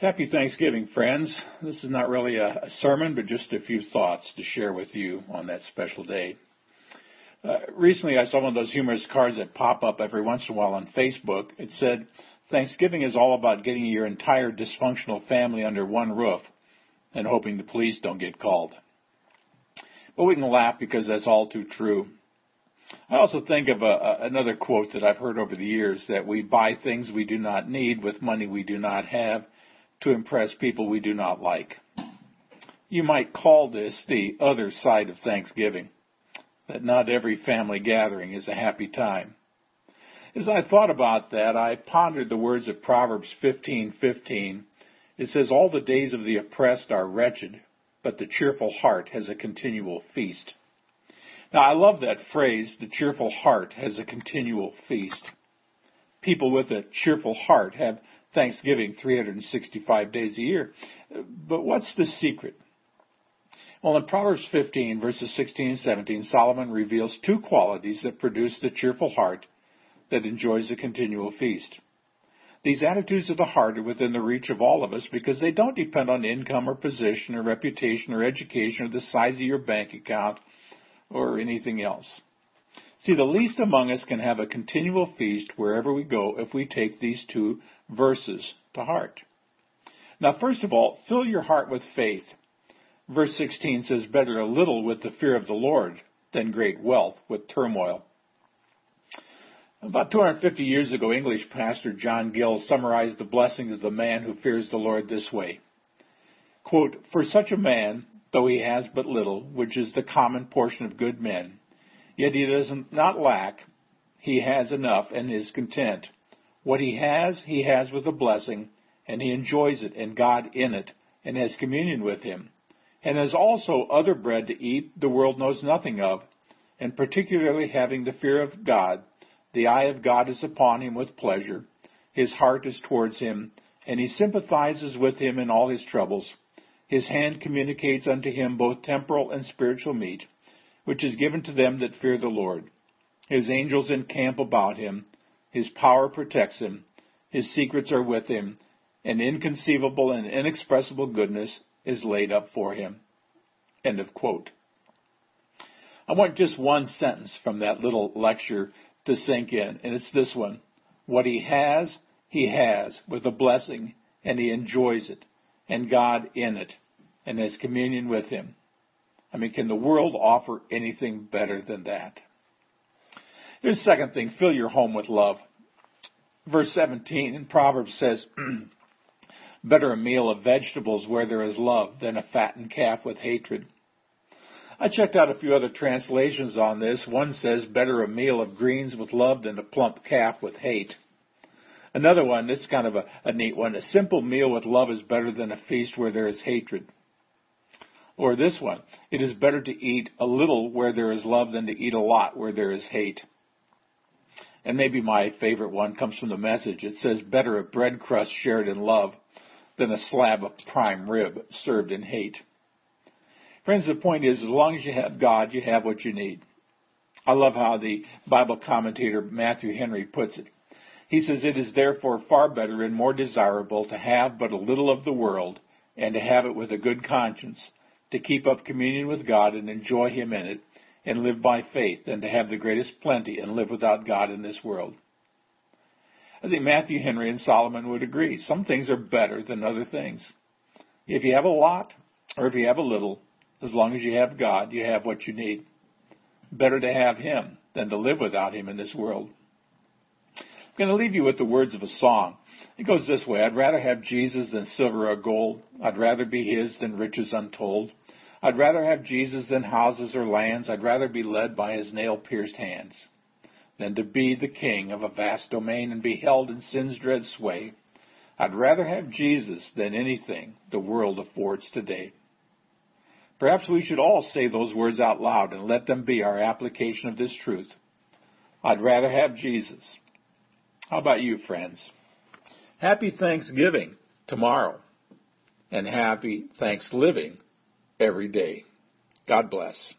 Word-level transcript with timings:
Happy 0.00 0.28
Thanksgiving, 0.28 0.86
friends. 0.94 1.36
This 1.60 1.82
is 1.82 1.90
not 1.90 2.08
really 2.08 2.36
a, 2.36 2.46
a, 2.46 2.70
sermon, 2.78 3.16
but 3.16 3.26
just 3.26 3.52
a 3.52 3.58
few 3.58 3.80
thoughts 3.80 4.32
to 4.36 4.44
share 4.44 4.72
with 4.72 4.94
you 4.94 5.24
on 5.28 5.48
that 5.48 5.62
special 5.72 6.04
day. 6.04 6.36
Uh, 7.42 7.56
recently, 7.74 8.16
I 8.16 8.26
saw 8.26 8.38
one 8.38 8.50
of 8.50 8.54
those 8.54 8.70
humorous 8.70 9.04
cards 9.12 9.38
that 9.38 9.54
pop 9.54 9.82
up 9.82 10.00
every 10.00 10.22
once 10.22 10.46
in 10.48 10.54
a 10.54 10.56
while 10.56 10.74
on 10.74 10.88
Facebook. 10.96 11.48
It 11.58 11.70
said, 11.80 12.06
Thanksgiving 12.48 13.02
is 13.02 13.16
all 13.16 13.34
about 13.34 13.64
getting 13.64 13.86
your 13.86 14.06
entire 14.06 14.52
dysfunctional 14.52 15.26
family 15.26 15.64
under 15.64 15.84
one 15.84 16.16
roof 16.16 16.42
and 17.12 17.26
hoping 17.26 17.56
the 17.56 17.64
police 17.64 17.98
don't 18.00 18.18
get 18.18 18.38
called. 18.38 18.74
But 20.16 20.26
we 20.26 20.36
can 20.36 20.48
laugh 20.48 20.78
because 20.78 21.08
that's 21.08 21.26
all 21.26 21.48
too 21.48 21.64
true. 21.64 22.06
I 23.10 23.16
also 23.16 23.40
think 23.44 23.66
of 23.66 23.82
a, 23.82 23.84
a, 23.84 24.18
another 24.26 24.54
quote 24.54 24.92
that 24.92 25.02
I've 25.02 25.16
heard 25.16 25.40
over 25.40 25.56
the 25.56 25.66
years 25.66 26.04
that 26.08 26.24
we 26.24 26.42
buy 26.42 26.76
things 26.80 27.10
we 27.12 27.24
do 27.24 27.36
not 27.36 27.68
need 27.68 28.00
with 28.00 28.22
money 28.22 28.46
we 28.46 28.62
do 28.62 28.78
not 28.78 29.04
have 29.06 29.44
to 30.00 30.10
impress 30.10 30.54
people 30.54 30.88
we 30.88 31.00
do 31.00 31.14
not 31.14 31.40
like. 31.40 31.76
You 32.88 33.02
might 33.02 33.32
call 33.32 33.68
this 33.70 34.04
the 34.08 34.36
other 34.40 34.70
side 34.70 35.10
of 35.10 35.18
Thanksgiving, 35.18 35.90
that 36.68 36.84
not 36.84 37.08
every 37.08 37.36
family 37.36 37.80
gathering 37.80 38.32
is 38.32 38.48
a 38.48 38.54
happy 38.54 38.88
time. 38.88 39.34
As 40.34 40.48
I 40.48 40.62
thought 40.62 40.90
about 40.90 41.32
that, 41.32 41.56
I 41.56 41.76
pondered 41.76 42.28
the 42.28 42.36
words 42.36 42.68
of 42.68 42.82
Proverbs 42.82 43.32
15:15. 43.42 44.64
It 45.16 45.28
says, 45.30 45.50
"All 45.50 45.68
the 45.68 45.80
days 45.80 46.12
of 46.12 46.22
the 46.22 46.36
oppressed 46.36 46.92
are 46.92 47.06
wretched, 47.06 47.60
but 48.02 48.18
the 48.18 48.26
cheerful 48.26 48.70
heart 48.70 49.08
has 49.08 49.28
a 49.28 49.34
continual 49.34 50.00
feast." 50.14 50.54
Now, 51.52 51.60
I 51.60 51.72
love 51.72 52.00
that 52.00 52.20
phrase, 52.20 52.76
"the 52.78 52.86
cheerful 52.86 53.30
heart 53.30 53.72
has 53.72 53.98
a 53.98 54.04
continual 54.04 54.72
feast." 54.86 55.32
People 56.20 56.50
with 56.50 56.70
a 56.70 56.84
cheerful 56.92 57.34
heart 57.34 57.74
have 57.74 58.00
Thanksgiving 58.34 58.94
365 59.00 60.12
days 60.12 60.36
a 60.38 60.42
year. 60.42 60.72
But 61.48 61.62
what's 61.62 61.92
the 61.96 62.06
secret? 62.06 62.54
Well, 63.82 63.96
in 63.96 64.06
Proverbs 64.06 64.46
15, 64.50 65.00
verses 65.00 65.34
16 65.36 65.70
and 65.70 65.78
17, 65.78 66.24
Solomon 66.24 66.70
reveals 66.70 67.16
two 67.24 67.40
qualities 67.40 68.00
that 68.02 68.18
produce 68.18 68.58
the 68.60 68.70
cheerful 68.70 69.10
heart 69.10 69.46
that 70.10 70.24
enjoys 70.26 70.70
a 70.70 70.76
continual 70.76 71.32
feast. 71.38 71.78
These 72.64 72.82
attitudes 72.82 73.30
of 73.30 73.36
the 73.36 73.44
heart 73.44 73.78
are 73.78 73.82
within 73.82 74.12
the 74.12 74.20
reach 74.20 74.50
of 74.50 74.60
all 74.60 74.82
of 74.82 74.92
us 74.92 75.06
because 75.12 75.40
they 75.40 75.52
don't 75.52 75.76
depend 75.76 76.10
on 76.10 76.24
income 76.24 76.68
or 76.68 76.74
position 76.74 77.36
or 77.36 77.42
reputation 77.42 78.12
or 78.12 78.24
education 78.24 78.86
or 78.86 78.88
the 78.88 79.00
size 79.00 79.34
of 79.34 79.40
your 79.40 79.58
bank 79.58 79.94
account 79.94 80.38
or 81.08 81.38
anything 81.38 81.80
else. 81.80 82.20
See, 83.04 83.14
the 83.14 83.22
least 83.22 83.60
among 83.60 83.92
us 83.92 84.04
can 84.08 84.18
have 84.18 84.40
a 84.40 84.46
continual 84.46 85.14
feast 85.16 85.52
wherever 85.56 85.92
we 85.92 86.02
go 86.02 86.34
if 86.38 86.52
we 86.52 86.66
take 86.66 86.98
these 86.98 87.24
two 87.32 87.60
verses 87.90 88.54
to 88.74 88.84
heart. 88.84 89.20
Now, 90.20 90.36
first 90.40 90.64
of 90.64 90.72
all, 90.72 90.98
fill 91.08 91.24
your 91.24 91.42
heart 91.42 91.70
with 91.70 91.82
faith. 91.94 92.24
Verse 93.08 93.34
16 93.36 93.84
says, 93.84 94.06
Better 94.06 94.40
a 94.40 94.46
little 94.46 94.82
with 94.82 95.02
the 95.02 95.12
fear 95.20 95.36
of 95.36 95.46
the 95.46 95.54
Lord 95.54 96.00
than 96.32 96.50
great 96.50 96.80
wealth 96.80 97.16
with 97.28 97.48
turmoil. 97.48 98.04
About 99.80 100.10
250 100.10 100.64
years 100.64 100.92
ago, 100.92 101.12
English 101.12 101.48
pastor 101.50 101.92
John 101.92 102.32
Gill 102.32 102.60
summarized 102.66 103.18
the 103.18 103.24
blessings 103.24 103.72
of 103.72 103.80
the 103.80 103.92
man 103.92 104.24
who 104.24 104.34
fears 104.34 104.68
the 104.70 104.76
Lord 104.76 105.08
this 105.08 105.28
way. 105.32 105.60
Quote, 106.64 106.96
For 107.12 107.22
such 107.24 107.52
a 107.52 107.56
man, 107.56 108.04
though 108.32 108.48
he 108.48 108.60
has 108.60 108.86
but 108.92 109.06
little, 109.06 109.42
which 109.42 109.76
is 109.76 109.92
the 109.92 110.02
common 110.02 110.46
portion 110.46 110.84
of 110.84 110.96
good 110.96 111.20
men, 111.20 111.60
yet 112.16 112.34
he 112.34 112.44
does 112.44 112.70
not 112.90 113.20
lack, 113.20 113.60
he 114.18 114.40
has 114.40 114.72
enough 114.72 115.06
and 115.14 115.32
is 115.32 115.50
content. 115.52 116.08
What 116.62 116.80
he 116.80 116.96
has, 116.96 117.42
he 117.46 117.62
has 117.62 117.90
with 117.90 118.06
a 118.06 118.12
blessing, 118.12 118.70
and 119.06 119.22
he 119.22 119.32
enjoys 119.32 119.82
it 119.82 119.94
and 119.96 120.16
God 120.16 120.50
in 120.54 120.74
it, 120.74 120.90
and 121.24 121.36
has 121.36 121.56
communion 121.56 122.02
with 122.02 122.22
him, 122.22 122.50
and 123.02 123.16
has 123.16 123.34
also 123.34 123.86
other 123.90 124.14
bread 124.14 124.48
to 124.48 124.62
eat 124.62 124.98
the 125.00 125.08
world 125.08 125.38
knows 125.38 125.62
nothing 125.62 126.00
of, 126.00 126.22
and 126.80 126.96
particularly 126.96 127.68
having 127.68 128.04
the 128.04 128.12
fear 128.12 128.42
of 128.42 128.64
God, 128.64 129.02
the 129.52 129.66
eye 129.66 129.84
of 129.84 130.02
God 130.02 130.28
is 130.28 130.42
upon 130.44 130.82
him 130.82 130.94
with 130.94 131.16
pleasure, 131.16 131.64
his 132.12 132.32
heart 132.34 132.66
is 132.66 132.80
towards 132.88 133.18
him, 133.18 133.52
and 133.86 133.98
he 133.98 134.08
sympathizes 134.08 134.96
with 134.96 135.16
him 135.16 135.38
in 135.38 135.50
all 135.50 135.68
his 135.68 135.84
troubles. 135.84 136.34
His 136.88 137.06
hand 137.08 137.40
communicates 137.40 138.06
unto 138.06 138.30
him 138.30 138.56
both 138.56 138.82
temporal 138.82 139.30
and 139.30 139.44
spiritual 139.44 139.94
meat, 139.94 140.24
which 140.84 141.04
is 141.04 141.16
given 141.16 141.42
to 141.42 141.52
them 141.52 141.80
that 141.80 141.94
fear 141.96 142.18
the 142.18 142.28
Lord. 142.28 142.64
His 143.28 143.48
angels 143.50 143.90
encamp 143.90 144.38
about 144.38 144.76
him, 144.76 145.06
his 145.50 145.68
power 145.70 146.08
protects 146.08 146.58
him. 146.58 146.84
His 147.30 147.52
secrets 147.54 147.92
are 147.92 148.02
with 148.02 148.26
him. 148.26 148.58
An 149.04 149.20
inconceivable 149.20 150.12
and 150.12 150.26
inexpressible 150.26 151.08
goodness 151.08 151.60
is 151.84 152.04
laid 152.04 152.32
up 152.32 152.48
for 152.54 152.74
him. 152.74 153.00
End 153.84 154.00
of 154.00 154.12
quote. 154.12 154.50
I 156.06 156.12
want 156.12 156.36
just 156.36 156.58
one 156.58 156.86
sentence 156.86 157.36
from 157.44 157.60
that 157.60 157.80
little 157.80 158.12
lecture 158.14 158.72
to 159.04 159.14
sink 159.14 159.52
in, 159.52 159.80
and 159.82 159.94
it's 159.94 160.10
this 160.12 160.34
one. 160.34 160.60
What 161.06 161.26
he 161.26 161.40
has, 161.40 161.96
he 162.28 162.48
has 162.48 162.98
with 163.08 163.24
a 163.26 163.30
blessing, 163.30 163.94
and 164.24 164.38
he 164.38 164.50
enjoys 164.50 165.10
it, 165.10 165.24
and 165.68 165.90
God 165.90 166.30
in 166.34 166.56
it, 166.56 166.72
and 167.24 167.38
has 167.38 167.56
communion 167.60 168.08
with 168.08 168.26
him. 168.26 168.54
I 169.32 169.36
mean, 169.36 169.52
can 169.52 169.68
the 169.68 169.74
world 169.74 170.14
offer 170.18 170.62
anything 170.70 171.28
better 171.30 171.60
than 171.60 171.84
that? 171.84 172.20
Here's 173.60 173.76
the 173.76 173.82
second 173.82 174.12
thing 174.12 174.32
fill 174.38 174.52
your 174.52 174.68
home 174.68 174.94
with 174.94 175.08
love. 175.08 175.36
Verse 176.46 176.70
17 176.72 177.34
in 177.34 177.46
Proverbs 177.46 177.94
says, 177.98 178.24
Better 179.64 179.92
a 179.92 179.96
meal 179.96 180.30
of 180.30 180.44
vegetables 180.44 181.06
where 181.08 181.26
there 181.26 181.42
is 181.42 181.58
love 181.58 181.94
than 182.00 182.16
a 182.16 182.24
fattened 182.32 182.70
calf 182.70 183.00
with 183.04 183.18
hatred. 183.18 183.66
I 184.80 184.88
checked 184.88 185.16
out 185.16 185.30
a 185.30 185.38
few 185.38 185.54
other 185.56 185.68
translations 185.68 186.56
on 186.56 186.78
this. 186.78 187.04
One 187.08 187.32
says, 187.32 187.64
Better 187.64 188.04
a 188.04 188.08
meal 188.08 188.40
of 188.40 188.54
greens 188.54 188.94
with 188.94 189.12
love 189.12 189.42
than 189.42 189.58
a 189.58 189.64
plump 189.64 190.04
calf 190.04 190.36
with 190.40 190.54
hate. 190.54 190.94
Another 191.92 192.24
one, 192.24 192.46
this 192.46 192.60
is 192.60 192.66
kind 192.66 192.86
of 192.86 192.94
a, 192.94 193.04
a 193.24 193.32
neat 193.32 193.56
one. 193.56 193.74
A 193.74 193.82
simple 193.82 194.22
meal 194.22 194.52
with 194.52 194.66
love 194.66 194.90
is 194.90 195.02
better 195.02 195.32
than 195.32 195.50
a 195.50 195.60
feast 195.68 195.98
where 195.98 196.12
there 196.12 196.28
is 196.28 196.40
hatred. 196.42 196.86
Or 198.16 198.36
this 198.36 198.58
one, 198.60 198.82
it 199.10 199.20
is 199.20 199.32
better 199.32 199.60
to 199.60 199.72
eat 199.72 200.10
a 200.20 200.26
little 200.26 200.70
where 200.70 200.92
there 200.92 201.10
is 201.10 201.24
love 201.24 201.50
than 201.52 201.66
to 201.66 201.72
eat 201.72 201.94
a 201.94 202.00
lot 202.00 202.36
where 202.36 202.52
there 202.52 202.70
is 202.70 202.84
hate 202.84 203.20
and 204.64 204.76
maybe 204.76 205.00
my 205.00 205.32
favorite 205.40 205.70
one 205.70 205.94
comes 205.94 206.18
from 206.18 206.28
the 206.28 206.36
message. 206.36 206.84
It 206.84 206.96
says, 206.96 207.20
better 207.22 207.58
a 207.58 207.64
bread 207.64 208.00
crust 208.00 208.30
shared 208.42 208.68
in 208.68 208.80
love 208.80 209.14
than 209.78 209.90
a 209.90 209.98
slab 210.10 210.44
of 210.44 210.52
prime 210.72 211.10
rib 211.10 211.40
served 211.62 211.92
in 211.92 212.02
hate. 212.02 212.36
Friends, 213.64 213.86
the 213.86 213.94
point 213.94 214.24
is, 214.24 214.38
as 214.38 214.48
long 214.48 214.76
as 214.76 214.84
you 214.84 214.92
have 214.92 215.20
God, 215.20 215.52
you 215.52 215.60
have 215.60 215.84
what 215.84 216.04
you 216.04 216.12
need. 216.12 216.42
I 217.26 217.32
love 217.32 217.54
how 217.54 217.76
the 217.76 218.04
Bible 218.26 218.56
commentator 218.56 219.20
Matthew 219.20 219.76
Henry 219.76 220.04
puts 220.04 220.38
it. 220.38 220.46
He 221.08 221.20
says, 221.20 221.44
It 221.44 221.56
is 221.56 221.74
therefore 221.74 222.22
far 222.28 222.48
better 222.48 222.82
and 222.82 222.94
more 222.94 223.12
desirable 223.12 223.86
to 223.88 223.98
have 223.98 224.38
but 224.38 224.52
a 224.52 224.56
little 224.56 224.90
of 224.90 225.04
the 225.04 225.12
world 225.12 225.60
and 225.96 226.14
to 226.14 226.20
have 226.20 226.46
it 226.46 226.54
with 226.54 226.72
a 226.72 226.78
good 226.78 227.04
conscience, 227.04 227.62
to 228.12 228.18
keep 228.18 228.46
up 228.46 228.64
communion 228.64 229.08
with 229.08 229.26
God 229.26 229.54
and 229.54 229.68
enjoy 229.68 230.10
Him 230.10 230.32
in 230.32 230.46
it, 230.46 230.60
and 231.04 231.22
live 231.22 231.40
by 231.40 231.62
faith 231.72 232.04
than 232.06 232.20
to 232.20 232.28
have 232.28 232.48
the 232.48 232.56
greatest 232.56 233.00
plenty 233.00 233.38
and 233.38 233.52
live 233.52 233.70
without 233.70 234.06
God 234.06 234.30
in 234.30 234.42
this 234.42 234.60
world. 234.62 234.94
I 236.42 236.48
think 236.48 236.62
Matthew 236.62 237.00
Henry 237.02 237.30
and 237.30 237.40
Solomon 237.40 237.88
would 237.90 238.02
agree. 238.02 238.38
Some 238.46 238.64
things 238.64 238.88
are 238.90 238.96
better 238.96 239.42
than 239.42 239.64
other 239.64 239.84
things. 239.84 240.26
If 241.06 241.24
you 241.24 241.34
have 241.34 241.44
a 241.44 241.48
lot 241.48 241.92
or 242.36 242.46
if 242.46 242.54
you 242.54 242.66
have 242.68 242.76
a 242.78 242.82
little, 242.82 243.20
as 243.60 243.72
long 243.72 243.94
as 243.94 244.02
you 244.02 244.14
have 244.16 244.38
God, 244.38 244.72
you 244.72 244.84
have 244.84 245.04
what 245.04 245.26
you 245.26 245.32
need. 245.32 245.64
Better 246.52 246.78
to 246.78 246.92
have 246.92 247.16
Him 247.16 247.58
than 247.74 247.88
to 247.90 247.96
live 247.96 248.20
without 248.20 248.54
Him 248.54 248.68
in 248.68 248.76
this 248.76 248.94
world. 248.94 249.30
I'm 250.38 250.44
going 250.86 250.90
to 250.90 250.94
leave 250.94 251.14
you 251.14 251.24
with 251.24 251.38
the 251.38 251.44
words 251.44 251.74
of 251.74 251.82
a 251.82 251.88
song. 251.88 252.36
It 252.76 252.86
goes 252.86 253.06
this 253.06 253.26
way 253.26 253.42
I'd 253.42 253.56
rather 253.56 253.80
have 253.80 254.02
Jesus 254.02 254.52
than 254.52 254.66
silver 254.66 255.10
or 255.10 255.16
gold. 255.16 255.62
I'd 255.82 255.98
rather 255.98 256.24
be 256.24 256.44
His 256.44 256.76
than 256.80 256.96
riches 256.96 257.32
untold. 257.32 257.90
I'd 258.42 258.58
rather 258.58 258.84
have 258.84 259.02
Jesus 259.02 259.48
than 259.48 259.62
houses 259.62 260.14
or 260.14 260.26
lands. 260.26 260.70
I'd 260.70 260.82
rather 260.82 261.08
be 261.08 261.22
led 261.22 261.56
by 261.56 261.76
his 261.76 261.92
nail 261.92 262.16
pierced 262.16 262.56
hands 262.56 262.94
than 263.78 263.94
to 263.96 264.04
be 264.04 264.34
the 264.34 264.48
king 264.48 264.92
of 264.92 265.02
a 265.02 265.08
vast 265.08 265.50
domain 265.50 265.92
and 265.92 266.02
be 266.02 266.16
held 266.16 266.50
in 266.50 266.60
sin's 266.60 266.98
dread 266.98 267.24
sway. 267.36 267.72
I'd 268.38 268.54
rather 268.54 268.86
have 268.86 269.10
Jesus 269.10 269.68
than 269.76 269.94
anything 269.94 270.54
the 270.70 270.78
world 270.78 271.18
affords 271.18 271.68
today. 271.72 272.12
Perhaps 273.40 273.68
we 273.68 273.82
should 273.82 274.00
all 274.00 274.28
say 274.32 274.48
those 274.48 274.74
words 274.74 274.98
out 274.98 275.20
loud 275.20 275.52
and 275.52 275.64
let 275.64 275.86
them 275.86 276.04
be 276.04 276.22
our 276.22 276.38
application 276.38 277.08
of 277.08 277.16
this 277.16 277.36
truth. 277.44 277.68
I'd 278.62 278.80
rather 278.80 279.10
have 279.10 279.36
Jesus. 279.36 279.82
How 280.88 280.98
about 280.98 281.22
you, 281.22 281.38
friends? 281.38 281.80
Happy 282.78 283.10
Thanksgiving 283.10 283.96
tomorrow 284.26 284.80
and 285.70 285.86
happy 285.86 286.46
Thanksgiving 286.58 287.38
every 288.00 288.28
day. 288.28 288.64
God 289.26 289.50
bless. 289.50 289.94